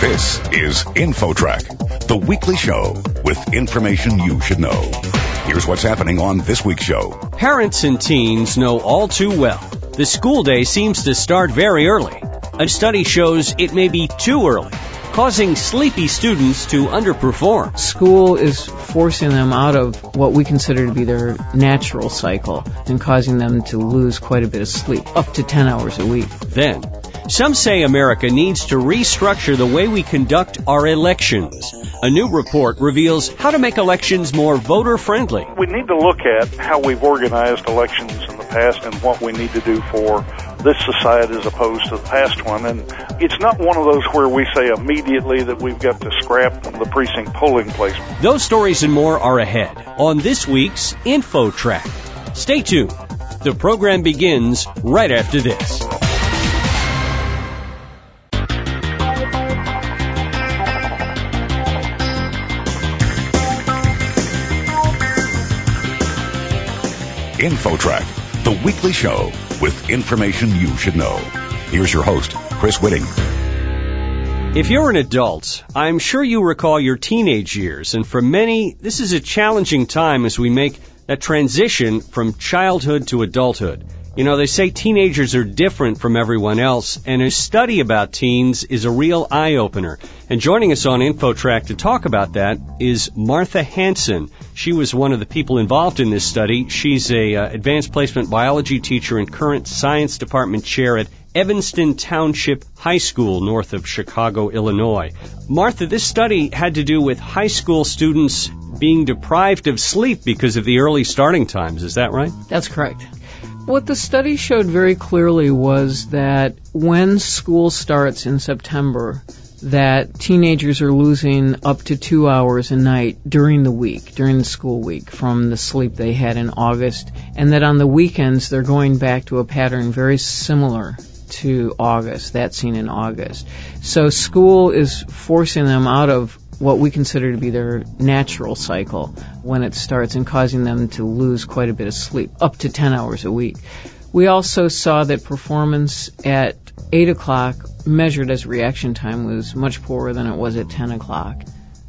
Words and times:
This 0.00 0.38
is 0.52 0.84
InfoTrack, 0.84 2.06
the 2.06 2.16
weekly 2.16 2.54
show 2.54 3.02
with 3.24 3.52
information 3.52 4.20
you 4.20 4.40
should 4.40 4.60
know. 4.60 4.92
Here's 5.44 5.66
what's 5.66 5.82
happening 5.82 6.20
on 6.20 6.38
this 6.38 6.64
week's 6.64 6.84
show. 6.84 7.18
Parents 7.32 7.82
and 7.82 8.00
teens 8.00 8.56
know 8.56 8.78
all 8.78 9.08
too 9.08 9.36
well. 9.36 9.58
The 9.96 10.06
school 10.06 10.44
day 10.44 10.62
seems 10.62 11.02
to 11.02 11.16
start 11.16 11.50
very 11.50 11.88
early. 11.88 12.22
A 12.60 12.68
study 12.68 13.02
shows 13.02 13.56
it 13.58 13.74
may 13.74 13.88
be 13.88 14.08
too 14.20 14.46
early, 14.46 14.70
causing 15.14 15.56
sleepy 15.56 16.06
students 16.06 16.66
to 16.66 16.86
underperform. 16.86 17.76
School 17.76 18.36
is 18.36 18.66
forcing 18.66 19.30
them 19.30 19.52
out 19.52 19.74
of 19.74 20.14
what 20.14 20.32
we 20.32 20.44
consider 20.44 20.86
to 20.86 20.92
be 20.92 21.02
their 21.02 21.36
natural 21.54 22.08
cycle 22.08 22.64
and 22.86 23.00
causing 23.00 23.38
them 23.38 23.64
to 23.64 23.78
lose 23.78 24.20
quite 24.20 24.44
a 24.44 24.48
bit 24.48 24.60
of 24.62 24.68
sleep, 24.68 25.04
up 25.16 25.34
to 25.34 25.42
10 25.42 25.66
hours 25.66 25.98
a 25.98 26.06
week. 26.06 26.28
Then, 26.50 26.84
some 27.28 27.54
say 27.54 27.82
America 27.82 28.28
needs 28.28 28.66
to 28.66 28.76
restructure 28.76 29.56
the 29.56 29.66
way 29.66 29.86
we 29.86 30.02
conduct 30.02 30.58
our 30.66 30.86
elections. 30.86 31.74
A 32.02 32.08
new 32.08 32.28
report 32.28 32.80
reveals 32.80 33.28
how 33.34 33.50
to 33.50 33.58
make 33.58 33.76
elections 33.76 34.32
more 34.32 34.56
voter 34.56 34.96
friendly. 34.96 35.46
We 35.58 35.66
need 35.66 35.88
to 35.88 35.96
look 35.96 36.20
at 36.20 36.48
how 36.56 36.80
we've 36.80 37.02
organized 37.02 37.68
elections 37.68 38.12
in 38.12 38.38
the 38.38 38.46
past 38.48 38.82
and 38.82 38.94
what 39.02 39.20
we 39.20 39.32
need 39.32 39.50
to 39.52 39.60
do 39.60 39.80
for 39.90 40.24
this 40.64 40.82
society 40.84 41.34
as 41.34 41.44
opposed 41.44 41.84
to 41.90 41.98
the 41.98 42.02
past 42.04 42.44
one. 42.46 42.64
And 42.64 42.80
it's 43.20 43.38
not 43.40 43.58
one 43.58 43.76
of 43.76 43.84
those 43.84 44.04
where 44.12 44.28
we 44.28 44.46
say 44.54 44.68
immediately 44.68 45.42
that 45.42 45.60
we've 45.60 45.78
got 45.78 46.00
to 46.00 46.10
scrap 46.22 46.62
the 46.62 46.88
precinct 46.90 47.34
polling 47.34 47.68
place. 47.70 47.96
Those 48.22 48.42
stories 48.42 48.84
and 48.84 48.92
more 48.92 49.18
are 49.18 49.38
ahead 49.38 49.76
on 49.98 50.18
this 50.18 50.48
week's 50.48 50.94
Info 51.04 51.50
Track. 51.50 51.86
Stay 52.34 52.62
tuned. 52.62 52.94
The 53.42 53.54
program 53.54 54.02
begins 54.02 54.66
right 54.82 55.10
after 55.10 55.40
this. 55.40 55.97
InfoTrack, 67.38 68.42
the 68.42 68.60
weekly 68.64 68.92
show 68.92 69.30
with 69.60 69.88
information 69.88 70.56
you 70.56 70.76
should 70.76 70.96
know. 70.96 71.16
Here's 71.70 71.92
your 71.92 72.02
host, 72.02 72.32
Chris 72.34 72.78
Whitting. 72.78 73.04
If 74.56 74.70
you're 74.70 74.90
an 74.90 74.96
adult, 74.96 75.62
I'm 75.76 76.00
sure 76.00 76.24
you 76.24 76.42
recall 76.42 76.80
your 76.80 76.96
teenage 76.96 77.56
years, 77.56 77.94
and 77.94 78.04
for 78.04 78.20
many, 78.20 78.74
this 78.80 78.98
is 78.98 79.12
a 79.12 79.20
challenging 79.20 79.86
time 79.86 80.24
as 80.24 80.36
we 80.36 80.50
make 80.50 80.80
that 81.06 81.20
transition 81.20 82.00
from 82.00 82.34
childhood 82.34 83.06
to 83.08 83.22
adulthood. 83.22 83.86
You 84.18 84.24
know, 84.24 84.36
they 84.36 84.46
say 84.46 84.70
teenagers 84.70 85.36
are 85.36 85.44
different 85.44 86.00
from 86.00 86.16
everyone 86.16 86.58
else, 86.58 86.98
and 87.06 87.22
a 87.22 87.30
study 87.30 87.78
about 87.78 88.12
teens 88.12 88.64
is 88.64 88.84
a 88.84 88.90
real 88.90 89.28
eye 89.30 89.54
opener. 89.54 90.00
And 90.28 90.40
joining 90.40 90.72
us 90.72 90.86
on 90.86 90.98
InfoTrack 90.98 91.68
to 91.68 91.76
talk 91.76 92.04
about 92.04 92.32
that 92.32 92.58
is 92.80 93.12
Martha 93.14 93.62
Hansen. 93.62 94.28
She 94.54 94.72
was 94.72 94.92
one 94.92 95.12
of 95.12 95.20
the 95.20 95.24
people 95.24 95.58
involved 95.58 96.00
in 96.00 96.10
this 96.10 96.24
study. 96.24 96.68
She's 96.68 97.12
a 97.12 97.36
uh, 97.36 97.48
advanced 97.48 97.92
placement 97.92 98.28
biology 98.28 98.80
teacher 98.80 99.18
and 99.18 99.32
current 99.32 99.68
science 99.68 100.18
department 100.18 100.64
chair 100.64 100.98
at 100.98 101.06
Evanston 101.32 101.94
Township 101.94 102.64
High 102.76 102.98
School 102.98 103.40
north 103.40 103.72
of 103.72 103.86
Chicago, 103.86 104.48
Illinois. 104.48 105.12
Martha, 105.48 105.86
this 105.86 106.02
study 106.02 106.50
had 106.52 106.74
to 106.74 106.82
do 106.82 107.00
with 107.00 107.20
high 107.20 107.46
school 107.46 107.84
students 107.84 108.48
being 108.80 109.04
deprived 109.04 109.68
of 109.68 109.78
sleep 109.78 110.24
because 110.24 110.56
of 110.56 110.64
the 110.64 110.80
early 110.80 111.04
starting 111.04 111.46
times. 111.46 111.84
Is 111.84 111.94
that 111.94 112.10
right? 112.10 112.32
That's 112.48 112.66
correct. 112.66 113.04
What 113.68 113.84
the 113.84 113.96
study 113.96 114.36
showed 114.36 114.64
very 114.64 114.94
clearly 114.94 115.50
was 115.50 116.06
that 116.06 116.54
when 116.72 117.18
school 117.18 117.68
starts 117.68 118.24
in 118.24 118.38
September, 118.38 119.22
that 119.62 120.18
teenagers 120.18 120.80
are 120.80 120.90
losing 120.90 121.54
up 121.66 121.82
to 121.82 121.96
two 121.96 122.30
hours 122.30 122.70
a 122.70 122.76
night 122.76 123.18
during 123.28 123.64
the 123.64 123.70
week, 123.70 124.14
during 124.14 124.38
the 124.38 124.44
school 124.44 124.80
week, 124.80 125.10
from 125.10 125.50
the 125.50 125.58
sleep 125.58 125.96
they 125.96 126.14
had 126.14 126.38
in 126.38 126.48
August, 126.48 127.10
and 127.36 127.52
that 127.52 127.62
on 127.62 127.76
the 127.76 127.86
weekends 127.86 128.48
they're 128.48 128.62
going 128.62 128.96
back 128.96 129.26
to 129.26 129.38
a 129.38 129.44
pattern 129.44 129.92
very 129.92 130.16
similar 130.16 130.96
to 131.28 131.74
August, 131.78 132.32
that 132.32 132.54
seen 132.54 132.74
in 132.74 132.88
August. 132.88 133.46
So 133.82 134.08
school 134.08 134.70
is 134.70 135.02
forcing 135.02 135.66
them 135.66 135.86
out 135.86 136.08
of 136.08 136.38
what 136.58 136.78
we 136.78 136.90
consider 136.90 137.32
to 137.32 137.38
be 137.38 137.50
their 137.50 137.84
natural 137.98 138.54
cycle 138.54 139.08
when 139.42 139.62
it 139.62 139.74
starts 139.74 140.14
and 140.14 140.26
causing 140.26 140.64
them 140.64 140.88
to 140.88 141.04
lose 141.06 141.44
quite 141.44 141.68
a 141.68 141.74
bit 141.74 141.86
of 141.86 141.94
sleep, 141.94 142.30
up 142.40 142.56
to 142.58 142.68
10 142.68 142.92
hours 142.92 143.24
a 143.24 143.32
week. 143.32 143.56
We 144.12 144.26
also 144.26 144.68
saw 144.68 145.04
that 145.04 145.24
performance 145.24 146.10
at 146.24 146.56
8 146.92 147.10
o'clock, 147.10 147.56
measured 147.86 148.30
as 148.30 148.46
reaction 148.46 148.94
time, 148.94 149.26
was 149.26 149.54
much 149.54 149.82
poorer 149.82 150.12
than 150.12 150.26
it 150.26 150.36
was 150.36 150.56
at 150.56 150.70
10 150.70 150.92
o'clock. 150.92 151.42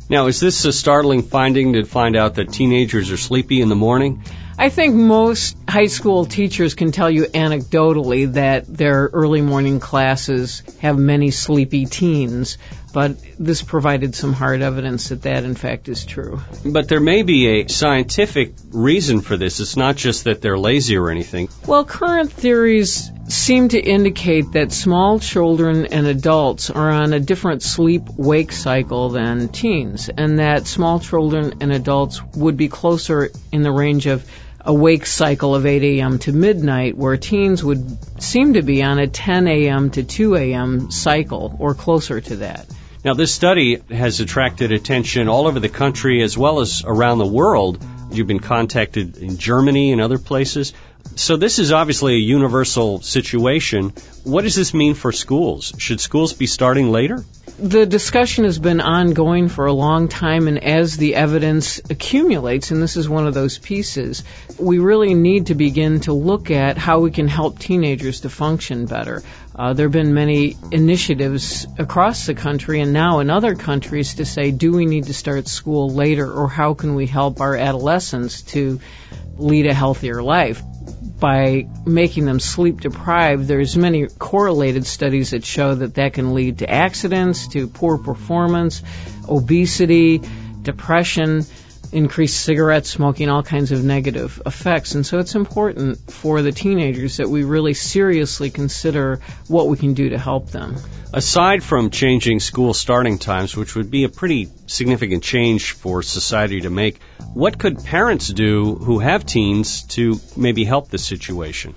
Now, 0.10 0.28
is 0.28 0.40
this 0.40 0.66
a 0.66 0.74
startling 0.74 1.22
finding 1.22 1.74
to 1.74 1.86
find 1.86 2.16
out 2.16 2.36
that 2.36 2.52
teenagers 2.52 3.12
are 3.12 3.18
sleepy 3.18 3.62
in 3.62 3.70
the 3.70 3.76
morning? 3.76 4.24
I 4.58 4.70
think 4.70 4.96
most 4.96 5.56
high 5.70 5.88
school 5.88 6.26
teachers 6.26 6.74
can 6.74 6.92
tell 6.92 7.10
you 7.10 7.26
anecdotally 7.26 8.34
that 8.34 8.66
their 8.66 9.10
early 9.14 9.42
morning 9.42 9.80
classes 9.80 10.64
have 10.80 10.98
many 10.98 11.32
sleepy 11.32 11.86
teens, 11.86 12.58
but 12.92 13.18
this 13.38 13.62
provided 13.62 14.16
some 14.16 14.34
hard 14.34 14.62
evidence 14.62 15.10
that 15.10 15.22
that 15.22 15.44
in 15.44 15.56
fact 15.56 15.88
is 15.88 16.06
true. 16.06 16.42
But 16.66 16.88
there 16.88 17.00
may 17.00 17.22
be 17.22 17.62
a 17.62 17.68
scientific 17.68 18.54
reason 18.72 19.22
for 19.22 19.38
this. 19.38 19.60
It's 19.60 19.78
not 19.78 19.96
just 19.96 20.24
that 20.24 20.42
they're 20.42 20.58
lazy 20.58 20.98
or 20.98 21.10
anything. 21.10 21.50
Well, 21.68 21.86
current 21.86 22.32
theories 22.32 23.12
seem 23.28 23.70
to 23.70 23.80
indicate 23.80 24.54
that 24.54 24.72
small 24.72 25.20
children 25.20 25.86
and 25.88 26.08
adults 26.08 26.72
are 26.72 26.90
on 26.90 27.14
a 27.14 27.20
different 27.20 27.62
sleep 27.62 28.04
wake 28.18 28.52
cycle 28.52 29.10
than 29.10 29.50
teens, 29.50 30.10
and 30.10 30.40
that 30.40 30.66
small 30.66 31.00
children 31.00 31.56
and 31.62 31.72
adults 31.72 32.22
would 32.36 32.58
be 32.58 32.70
closer 32.70 33.30
in 33.52 33.62
the 33.62 33.72
range 33.72 34.08
of 34.08 34.26
a 34.70 34.74
wake 34.74 35.08
cycle 35.08 35.56
of 35.56 35.66
8 35.66 35.82
a.m. 35.82 36.20
to 36.20 36.32
midnight, 36.32 36.96
where 36.96 37.18
teens 37.18 37.64
would 37.64 38.22
seem 38.22 38.54
to 38.54 38.62
be 38.62 38.84
on 38.84 39.00
a 39.00 39.08
10 39.08 39.48
a.m. 39.48 39.90
to 39.90 40.04
2 40.04 40.36
a.m. 40.36 40.92
cycle 40.92 41.56
or 41.58 41.74
closer 41.74 42.22
to 42.22 42.36
that. 42.36 42.68
Now, 43.04 43.16
this 43.16 43.34
study 43.34 43.82
has 43.90 44.20
attracted 44.20 44.72
attention 44.72 45.28
all 45.28 45.48
over 45.48 45.60
the 45.60 45.70
country 45.70 46.22
as 46.22 46.38
well 46.38 46.60
as 46.60 46.84
around 46.86 47.18
the 47.18 47.26
world. 47.26 47.84
You've 48.12 48.28
been 48.28 48.42
contacted 48.42 49.18
in 49.18 49.40
Germany 49.40 49.92
and 49.92 50.02
other 50.02 50.20
places. 50.20 50.74
So 51.16 51.36
this 51.36 51.60
is 51.60 51.74
obviously 51.74 52.16
a 52.16 52.20
universal 52.20 53.02
situation. 53.02 53.90
What 54.24 54.44
does 54.44 54.56
this 54.56 54.74
mean 54.74 54.94
for 54.94 55.12
schools? 55.12 55.74
Should 55.78 56.00
schools 56.00 56.34
be 56.34 56.48
starting 56.48 56.92
later? 56.92 57.26
The 57.60 57.86
discussion 57.86 58.46
has 58.46 58.58
been 58.58 58.80
ongoing 58.80 59.50
for 59.50 59.66
a 59.66 59.74
long 59.74 60.08
time, 60.08 60.48
and 60.48 60.64
as 60.64 60.96
the 60.96 61.16
evidence 61.16 61.82
accumulates, 61.90 62.72
and 62.72 62.82
this 62.82 62.96
is 62.96 63.10
one 63.10 63.28
of 63.28 63.34
those 63.34 63.58
pieces, 63.58 64.24
we 64.58 64.80
really 64.80 65.14
need 65.14 65.48
to 65.48 65.56
begin 65.56 66.00
to 66.02 66.14
look 66.14 66.52
at 66.52 66.78
how 66.78 67.02
we 67.02 67.12
can 67.12 67.28
help 67.28 67.60
teenagers 67.60 68.22
to 68.22 68.30
function 68.30 68.86
better. 68.86 69.22
Uh, 69.54 69.74
there 69.74 69.88
have 69.88 69.92
been 69.92 70.14
many 70.14 70.56
initiatives 70.72 71.68
across 71.78 72.28
the 72.28 72.34
country 72.34 72.80
and 72.80 72.94
now 72.94 73.20
in 73.20 73.30
other 73.30 73.56
countries 73.56 74.16
to 74.16 74.26
say, 74.26 74.52
do 74.52 74.72
we 74.72 74.86
need 74.86 75.06
to 75.06 75.14
start 75.14 75.50
school 75.50 75.90
later, 75.90 76.32
or 76.32 76.48
how 76.48 76.76
can 76.76 76.96
we 76.96 77.08
help 77.08 77.42
our 77.42 77.58
adolescents 77.58 78.42
to 78.44 78.80
lead 79.36 79.66
a 79.66 79.74
healthier 79.74 80.24
life? 80.24 80.62
By 81.20 81.68
making 81.86 82.26
them 82.26 82.40
sleep 82.40 82.82
deprived, 82.82 83.48
there's 83.48 83.78
many 83.78 84.08
correlated 84.08 84.86
studies 84.86 85.32
that 85.32 85.46
show 85.46 85.76
that 85.76 85.96
that 85.96 86.14
can 86.14 86.34
lead 86.34 86.60
to 86.60 86.70
accidents, 86.70 87.48
to 87.50 87.68
poor 87.68 87.98
performance, 87.98 88.82
obesity, 89.28 90.22
depression, 90.62 91.46
increased 91.92 92.40
cigarette 92.42 92.86
smoking, 92.86 93.30
all 93.30 93.44
kinds 93.44 93.72
of 93.72 93.84
negative 93.84 94.42
effects. 94.46 94.96
And 94.96 95.06
so 95.06 95.20
it's 95.20 95.36
important 95.36 96.12
for 96.12 96.42
the 96.42 96.52
teenagers 96.52 97.18
that 97.18 97.30
we 97.30 97.44
really 97.44 97.74
seriously 97.74 98.50
consider 98.50 99.20
what 99.48 99.68
we 99.68 99.78
can 99.78 99.94
do 99.94 100.10
to 100.10 100.18
help 100.18 100.52
them. 100.52 100.76
Aside 101.14 101.64
from 101.64 101.90
changing 101.90 102.40
school 102.40 102.74
starting 102.74 103.18
times, 103.18 103.58
which 103.58 103.76
would 103.76 103.90
be 103.90 104.04
a 104.04 104.10
pretty 104.10 104.50
significant 104.68 105.24
change 105.24 105.72
for 105.72 106.04
society 106.04 106.62
to 106.62 106.70
make, 106.70 107.02
what 107.34 107.58
could 107.58 107.84
parents 107.84 108.28
do 108.28 108.76
who 108.76 109.00
have 109.00 109.26
teens 109.26 109.84
to 109.96 110.20
maybe 110.38 110.64
help 110.64 110.90
the 110.90 111.00
situation? 111.00 111.76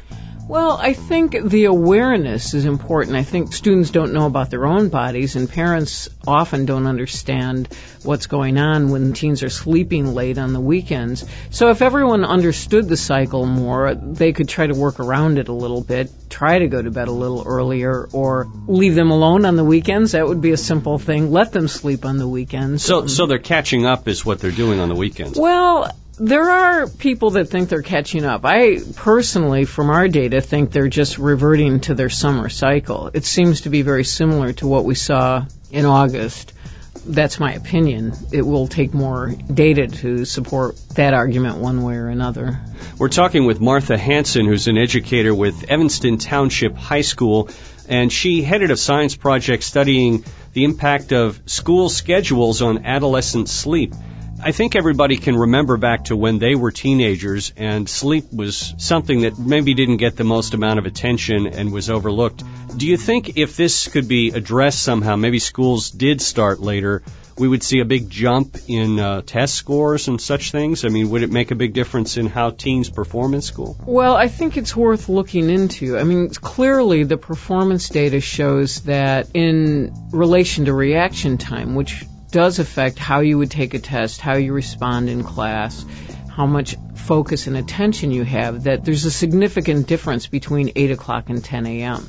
Well, 0.53 0.77
I 0.79 0.93
think 0.93 1.35
the 1.45 1.65
awareness 1.65 2.53
is 2.53 2.67
important. 2.67 3.17
I 3.17 3.23
think 3.23 3.55
students 3.55 3.89
don't 3.89 4.13
know 4.13 4.27
about 4.27 4.51
their 4.51 4.67
own 4.67 4.91
bodies, 4.91 5.35
and 5.35 5.49
parents 5.49 6.11
often 6.27 6.67
don't 6.67 6.87
understand 6.87 7.71
what's 8.03 8.27
going 8.27 8.59
on 8.59 8.91
when 8.91 9.15
teens 9.15 9.43
are 9.43 9.49
sleeping 9.49 10.13
late 10.13 10.37
on 10.37 10.53
the 10.53 10.61
weekends. 10.61 11.25
So 11.49 11.71
if 11.71 11.81
everyone 11.81 12.27
understood 12.27 12.87
the 12.87 12.99
cycle 12.99 13.47
more, 13.47 13.95
they 13.95 14.35
could 14.35 14.47
try 14.47 14.67
to 14.67 14.75
work 14.75 15.01
around 15.01 15.39
it 15.39 15.49
a 15.49 15.55
little 15.55 15.83
bit, 15.83 16.11
try 16.29 16.59
to 16.59 16.69
go 16.69 16.83
to 16.83 16.91
bed 16.91 17.09
a 17.09 17.13
little 17.13 17.45
earlier, 17.47 18.07
or 18.13 18.47
leave 18.67 18.95
them 18.95 19.11
alone 19.11 19.47
on 19.47 19.57
the 19.57 19.65
weekends. 19.65 20.13
That 20.13 20.29
would 20.29 20.43
be 20.43 20.53
a 20.53 20.59
simple 20.59 20.99
thing. 20.99 21.33
Let 21.33 21.53
them 21.53 21.67
sleep 21.67 22.05
on 22.05 22.19
the 22.19 22.29
weekends. 22.29 22.85
So, 22.85 23.07
so 23.07 23.25
they're 23.25 23.39
catching 23.39 23.87
up 23.87 24.07
is 24.07 24.23
what 24.23 24.41
they're 24.41 24.51
doing 24.51 24.81
on 24.81 24.91
the 24.91 24.97
weekends. 24.97 25.39
Well, 25.39 25.91
There 26.19 26.51
are 26.51 26.87
people 26.87 27.31
that 27.31 27.47
think 27.47 27.71
they're 27.71 27.81
catching 27.81 28.27
up. 28.27 28.45
I 28.45 28.79
personally, 28.97 29.65
from 29.65 29.89
our 29.89 30.09
data, 30.09 30.43
think 30.43 30.71
they're 30.71 30.89
just 30.89 31.17
reverting 31.17 31.81
to 31.81 31.95
their 31.95 32.11
summer 32.11 32.51
cycle. 32.51 33.11
It 33.15 33.25
seems 33.25 33.63
to 33.63 33.71
be 33.71 33.81
very 33.81 34.05
similar 34.05 34.53
to 34.55 34.67
what 34.67 34.85
we 34.85 34.95
saw 34.95 35.47
in 35.71 35.87
August. 35.87 36.53
That's 37.07 37.41
my 37.41 37.55
opinion. 37.55 38.13
It 38.31 38.43
will 38.43 38.69
take 38.69 38.93
more 38.93 39.33
data 39.53 39.89
to 39.89 40.27
support 40.27 40.77
that 40.97 41.15
argument 41.15 41.57
one 41.57 41.83
way 41.83 41.95
or 41.95 42.09
another. 42.09 42.61
We're 42.99 43.09
talking 43.09 43.47
with 43.47 43.61
Martha 43.61 43.97
Hansen, 43.97 44.45
who's 44.45 44.69
an 44.69 44.77
educator 44.77 45.35
with 45.35 45.65
Evanston 45.71 46.19
Township 46.19 46.77
High 46.77 47.01
School, 47.01 47.49
and 47.89 48.13
she 48.13 48.43
headed 48.43 48.71
a 48.71 48.77
science 48.77 49.17
project 49.17 49.63
studying 49.63 50.25
the 50.53 50.65
impact 50.65 51.13
of 51.13 51.41
school 51.47 51.89
schedules 51.89 52.61
on 52.61 52.85
adolescent 52.85 53.49
sleep. 53.49 53.95
I 54.45 54.51
think 54.51 54.75
everybody 54.75 55.19
can 55.19 55.37
remember 55.37 55.77
back 55.77 56.07
to 56.07 56.17
when 56.17 56.41
they 56.41 56.57
were 56.57 56.73
teenagers 56.73 57.53
and 57.57 57.89
sleep 57.89 58.33
was 58.33 58.75
something 58.77 59.21
that 59.21 59.39
maybe 59.39 59.73
didn't 59.73 59.99
get 59.99 60.17
the 60.17 60.25
most 60.25 60.53
amount 60.53 60.81
of 60.81 60.87
attention 60.87 61.47
and 61.47 61.73
was 61.73 61.89
overlooked. 61.89 62.43
Do 62.77 62.89
you 62.89 62.97
think 62.97 63.37
if 63.37 63.57
this 63.57 63.87
could 63.87 64.09
be 64.09 64.31
addressed 64.31 64.83
somehow, 64.83 65.15
maybe 65.15 65.39
schools 65.39 65.93
did 65.93 66.21
start 66.21 66.59
later, 66.59 67.05
we 67.39 67.47
would 67.47 67.63
see 67.63 67.79
a 67.79 67.85
big 67.85 68.11
jump 68.11 68.57
in 68.67 68.99
uh, 68.99 69.23
test 69.23 69.55
scores 69.55 70.09
and 70.09 70.21
such 70.21 70.51
things? 70.51 70.85
I 70.85 70.89
mean, 70.89 71.11
would 71.11 71.23
it 71.23 71.31
make 71.31 71.53
a 71.53 71.55
big 71.55 71.73
difference 71.73 72.17
in 72.17 72.27
how 72.27 72.51
teens 72.51 72.91
perform 72.91 73.35
in 73.35 73.43
school? 73.43 73.77
Well, 73.87 74.17
I 74.17 74.27
think 74.27 74.57
it's 74.57 74.75
worth 74.75 75.09
looking 75.09 75.51
into. 75.51 75.97
I 75.97 76.03
mean, 76.03 76.31
clearly 76.31 77.05
the 77.05 77.17
performance 77.17 77.89
data 77.89 78.21
shows 78.21 78.81
that 78.83 79.29
in 79.35 79.95
relation 80.11 80.65
to 80.65 80.75
reaction 80.75 81.39
time, 81.39 81.77
which 81.77 82.05
does 82.33 82.59
affect 82.59 82.99
how 82.99 83.21
you 83.21 83.39
would 83.39 83.51
take 83.51 83.75
a 83.75 83.79
test, 83.79 84.21
how 84.21 84.37
you 84.37 84.53
respond 84.53 85.09
in 85.09 85.23
class, 85.23 85.85
how 86.29 86.47
much 86.47 86.75
focus 86.95 87.47
and 87.47 87.57
attention 87.57 88.11
you 88.11 88.25
have, 88.25 88.65
that 88.65 88.85
there's 88.85 89.05
a 89.05 89.11
significant 89.11 89.87
difference 89.87 90.27
between 90.27 90.73
8 90.75 90.91
o'clock 90.93 91.29
and 91.29 91.45
10 91.45 91.67
a.m. 91.67 92.09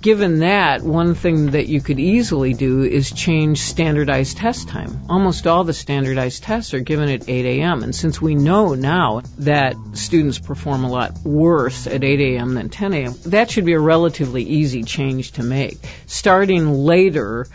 Given 0.00 0.38
that, 0.38 0.82
one 0.82 1.14
thing 1.14 1.50
that 1.50 1.66
you 1.66 1.82
could 1.82 2.00
easily 2.00 2.54
do 2.54 2.82
is 2.82 3.12
change 3.12 3.60
standardized 3.60 4.38
test 4.38 4.68
time. 4.68 5.02
Almost 5.10 5.46
all 5.46 5.64
the 5.64 5.74
standardized 5.74 6.42
tests 6.42 6.72
are 6.72 6.80
given 6.80 7.10
at 7.10 7.28
8 7.28 7.60
a.m. 7.60 7.82
And 7.82 7.94
since 7.94 8.20
we 8.20 8.34
know 8.34 8.74
now 8.74 9.20
that 9.40 9.74
students 9.92 10.38
perform 10.38 10.84
a 10.84 10.90
lot 10.90 11.18
worse 11.22 11.86
at 11.86 12.02
8 12.02 12.20
a.m. 12.20 12.54
than 12.54 12.70
10 12.70 12.94
a.m., 12.94 13.14
that 13.26 13.50
should 13.50 13.66
be 13.66 13.74
a 13.74 13.80
relatively 13.80 14.42
easy 14.42 14.84
change 14.84 15.32
to 15.32 15.42
make. 15.42 15.78
Starting 16.06 16.72
later 16.72 17.46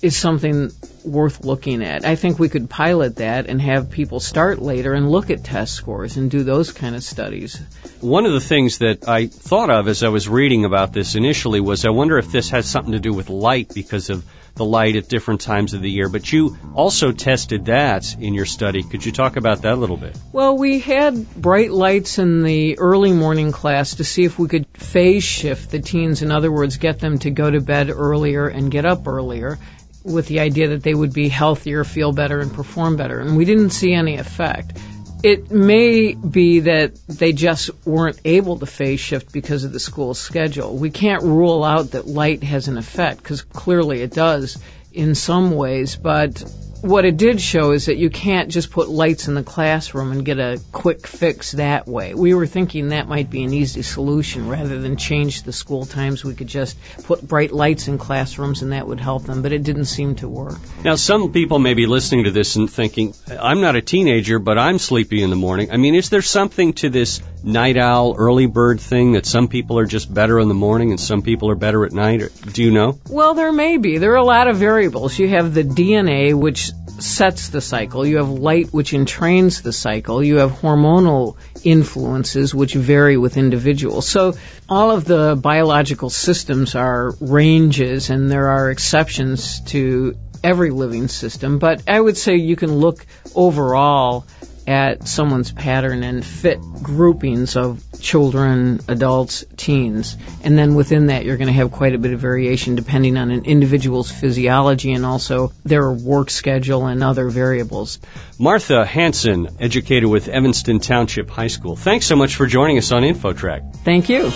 is 0.00 0.16
something 0.16 0.70
worth 1.04 1.44
looking 1.44 1.82
at. 1.82 2.04
I 2.04 2.16
think 2.16 2.38
we 2.38 2.48
could 2.48 2.68
pilot 2.68 3.16
that 3.16 3.46
and 3.46 3.60
have 3.60 3.90
people 3.90 4.20
start 4.20 4.60
later 4.60 4.92
and 4.94 5.10
look 5.10 5.30
at 5.30 5.44
test 5.44 5.74
scores 5.74 6.16
and 6.16 6.30
do 6.30 6.42
those 6.42 6.72
kind 6.72 6.94
of 6.94 7.02
studies. 7.02 7.60
One 8.00 8.26
of 8.26 8.32
the 8.32 8.40
things 8.40 8.78
that 8.78 9.08
I 9.08 9.26
thought 9.26 9.70
of 9.70 9.88
as 9.88 10.02
I 10.02 10.08
was 10.08 10.28
reading 10.28 10.64
about 10.64 10.92
this 10.92 11.14
initially 11.14 11.60
was 11.60 11.84
I 11.84 11.90
wonder 11.90 12.18
if 12.18 12.30
this 12.32 12.50
has 12.50 12.68
something 12.68 12.92
to 12.92 13.00
do 13.00 13.12
with 13.12 13.28
light 13.28 13.72
because 13.74 14.10
of 14.10 14.24
the 14.54 14.64
light 14.64 14.96
at 14.96 15.08
different 15.08 15.40
times 15.40 15.72
of 15.74 15.80
the 15.80 15.90
year. 15.90 16.08
But 16.08 16.30
you 16.30 16.58
also 16.74 17.12
tested 17.12 17.66
that 17.66 18.14
in 18.18 18.34
your 18.34 18.44
study. 18.44 18.82
Could 18.82 19.04
you 19.04 19.12
talk 19.12 19.36
about 19.36 19.62
that 19.62 19.72
a 19.72 19.76
little 19.76 19.96
bit? 19.96 20.16
Well, 20.32 20.58
we 20.58 20.80
had 20.80 21.34
bright 21.34 21.70
lights 21.70 22.18
in 22.18 22.42
the 22.42 22.78
early 22.78 23.12
morning 23.12 23.52
class 23.52 23.96
to 23.96 24.04
see 24.04 24.24
if 24.24 24.38
we 24.38 24.48
could 24.48 24.66
phase 24.74 25.24
shift 25.24 25.70
the 25.70 25.80
teens. 25.80 26.22
In 26.22 26.30
other 26.30 26.52
words, 26.52 26.76
get 26.76 26.98
them 26.98 27.18
to 27.20 27.30
go 27.30 27.50
to 27.50 27.60
bed 27.60 27.90
earlier 27.90 28.46
and 28.46 28.70
get 28.70 28.84
up 28.84 29.06
earlier 29.06 29.58
with 30.04 30.26
the 30.26 30.40
idea 30.40 30.68
that 30.68 30.82
they 30.82 30.94
would 30.94 31.12
be 31.12 31.28
healthier, 31.28 31.84
feel 31.84 32.12
better, 32.12 32.40
and 32.40 32.52
perform 32.52 32.96
better. 32.96 33.20
And 33.20 33.36
we 33.36 33.44
didn't 33.44 33.70
see 33.70 33.92
any 33.92 34.16
effect. 34.16 34.78
It 35.22 35.52
may 35.52 36.14
be 36.14 36.60
that 36.60 36.96
they 37.06 37.32
just 37.32 37.70
weren't 37.86 38.20
able 38.24 38.58
to 38.58 38.66
phase 38.66 38.98
shift 38.98 39.32
because 39.32 39.62
of 39.62 39.72
the 39.72 39.78
school 39.78 40.14
schedule. 40.14 40.76
We 40.76 40.90
can't 40.90 41.22
rule 41.22 41.62
out 41.62 41.92
that 41.92 42.06
light 42.06 42.42
has 42.42 42.66
an 42.66 42.76
effect 42.76 43.22
because 43.22 43.42
clearly 43.42 44.02
it 44.02 44.12
does 44.12 44.58
in 44.92 45.14
some 45.14 45.52
ways, 45.52 45.94
but 45.94 46.42
what 46.82 47.04
it 47.04 47.16
did 47.16 47.40
show 47.40 47.70
is 47.70 47.86
that 47.86 47.96
you 47.96 48.10
can't 48.10 48.50
just 48.50 48.70
put 48.70 48.88
lights 48.88 49.28
in 49.28 49.34
the 49.34 49.44
classroom 49.44 50.10
and 50.10 50.24
get 50.24 50.40
a 50.40 50.60
quick 50.72 51.06
fix 51.06 51.52
that 51.52 51.86
way. 51.86 52.12
We 52.12 52.34
were 52.34 52.46
thinking 52.46 52.88
that 52.88 53.06
might 53.06 53.30
be 53.30 53.44
an 53.44 53.52
easy 53.54 53.82
solution 53.82 54.48
rather 54.48 54.80
than 54.80 54.96
change 54.96 55.44
the 55.44 55.52
school 55.52 55.86
times. 55.86 56.24
We 56.24 56.34
could 56.34 56.48
just 56.48 56.76
put 57.04 57.22
bright 57.26 57.52
lights 57.52 57.86
in 57.86 57.98
classrooms 57.98 58.62
and 58.62 58.72
that 58.72 58.86
would 58.86 58.98
help 58.98 59.24
them, 59.24 59.42
but 59.42 59.52
it 59.52 59.62
didn't 59.62 59.84
seem 59.84 60.16
to 60.16 60.28
work. 60.28 60.58
Now, 60.84 60.96
some 60.96 61.32
people 61.32 61.60
may 61.60 61.74
be 61.74 61.86
listening 61.86 62.24
to 62.24 62.32
this 62.32 62.56
and 62.56 62.68
thinking, 62.68 63.14
I'm 63.30 63.60
not 63.60 63.76
a 63.76 63.82
teenager, 63.82 64.40
but 64.40 64.58
I'm 64.58 64.78
sleepy 64.78 65.22
in 65.22 65.30
the 65.30 65.36
morning. 65.36 65.70
I 65.70 65.76
mean, 65.76 65.94
is 65.94 66.10
there 66.10 66.22
something 66.22 66.72
to 66.74 66.90
this 66.90 67.22
night 67.44 67.76
owl, 67.76 68.14
early 68.16 68.46
bird 68.46 68.80
thing 68.80 69.12
that 69.12 69.26
some 69.26 69.48
people 69.48 69.78
are 69.78 69.86
just 69.86 70.12
better 70.12 70.38
in 70.38 70.48
the 70.48 70.54
morning 70.54 70.90
and 70.90 71.00
some 71.00 71.22
people 71.22 71.50
are 71.50 71.54
better 71.54 71.84
at 71.84 71.92
night? 71.92 72.30
Do 72.52 72.62
you 72.62 72.70
know? 72.70 72.98
Well, 73.08 73.34
there 73.34 73.52
may 73.52 73.76
be. 73.76 73.98
There 73.98 74.12
are 74.12 74.16
a 74.16 74.24
lot 74.24 74.48
of 74.48 74.56
variables. 74.56 75.18
You 75.18 75.28
have 75.28 75.54
the 75.54 75.64
DNA, 75.64 76.34
which 76.34 76.70
sets 76.98 77.48
the 77.48 77.60
cycle. 77.60 78.06
You 78.06 78.18
have 78.18 78.28
light, 78.28 78.72
which 78.72 78.92
entrains 78.92 79.62
the 79.62 79.72
cycle. 79.72 80.22
You 80.22 80.36
have 80.36 80.52
hormonal 80.52 81.36
influences, 81.64 82.54
which 82.54 82.74
vary 82.74 83.16
with 83.16 83.36
individuals. 83.36 84.08
So 84.08 84.34
all 84.68 84.90
of 84.90 85.04
the 85.04 85.36
biological 85.40 86.10
systems 86.10 86.74
are 86.74 87.14
ranges, 87.20 88.10
and 88.10 88.30
there 88.30 88.48
are 88.48 88.70
exceptions 88.70 89.60
to 89.72 90.16
every 90.42 90.70
living 90.70 91.08
system. 91.08 91.58
But 91.58 91.82
I 91.88 92.00
would 92.00 92.16
say 92.16 92.36
you 92.36 92.56
can 92.56 92.74
look 92.74 93.04
overall 93.34 94.26
at 94.66 95.06
someone's 95.08 95.52
pattern 95.52 96.02
and 96.02 96.24
fit 96.24 96.60
groupings 96.82 97.56
of 97.56 97.82
children, 98.00 98.80
adults, 98.88 99.44
teens. 99.56 100.16
And 100.42 100.56
then 100.58 100.74
within 100.74 101.06
that, 101.06 101.24
you're 101.24 101.36
going 101.36 101.48
to 101.48 101.52
have 101.52 101.72
quite 101.72 101.94
a 101.94 101.98
bit 101.98 102.12
of 102.12 102.20
variation 102.20 102.74
depending 102.74 103.16
on 103.16 103.30
an 103.30 103.44
individual's 103.44 104.10
physiology 104.10 104.92
and 104.92 105.06
also 105.06 105.52
their 105.64 105.90
work 105.90 106.30
schedule 106.30 106.86
and 106.86 107.02
other 107.02 107.28
variables. 107.28 107.98
Martha 108.38 108.84
Hansen, 108.84 109.48
educator 109.60 110.08
with 110.08 110.28
Evanston 110.28 110.80
Township 110.80 111.30
High 111.30 111.48
School. 111.48 111.76
Thanks 111.76 112.06
so 112.06 112.16
much 112.16 112.36
for 112.36 112.46
joining 112.46 112.78
us 112.78 112.92
on 112.92 113.02
InfoTrack. 113.02 113.76
Thank 113.76 114.08
you. 114.08 114.32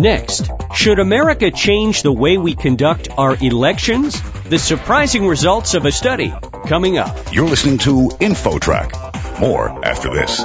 Next, 0.00 0.50
should 0.74 0.98
America 0.98 1.52
change 1.52 2.02
the 2.02 2.12
way 2.12 2.36
we 2.36 2.56
conduct 2.56 3.08
our 3.16 3.36
elections? 3.36 4.20
The 4.48 4.58
surprising 4.58 5.28
results 5.28 5.74
of 5.74 5.84
a 5.84 5.92
study 5.92 6.34
coming 6.66 6.98
up. 6.98 7.32
You're 7.32 7.48
listening 7.48 7.78
to 7.78 8.10
InfoTrack. 8.20 9.40
More 9.40 9.84
after 9.84 10.10
this. 10.10 10.40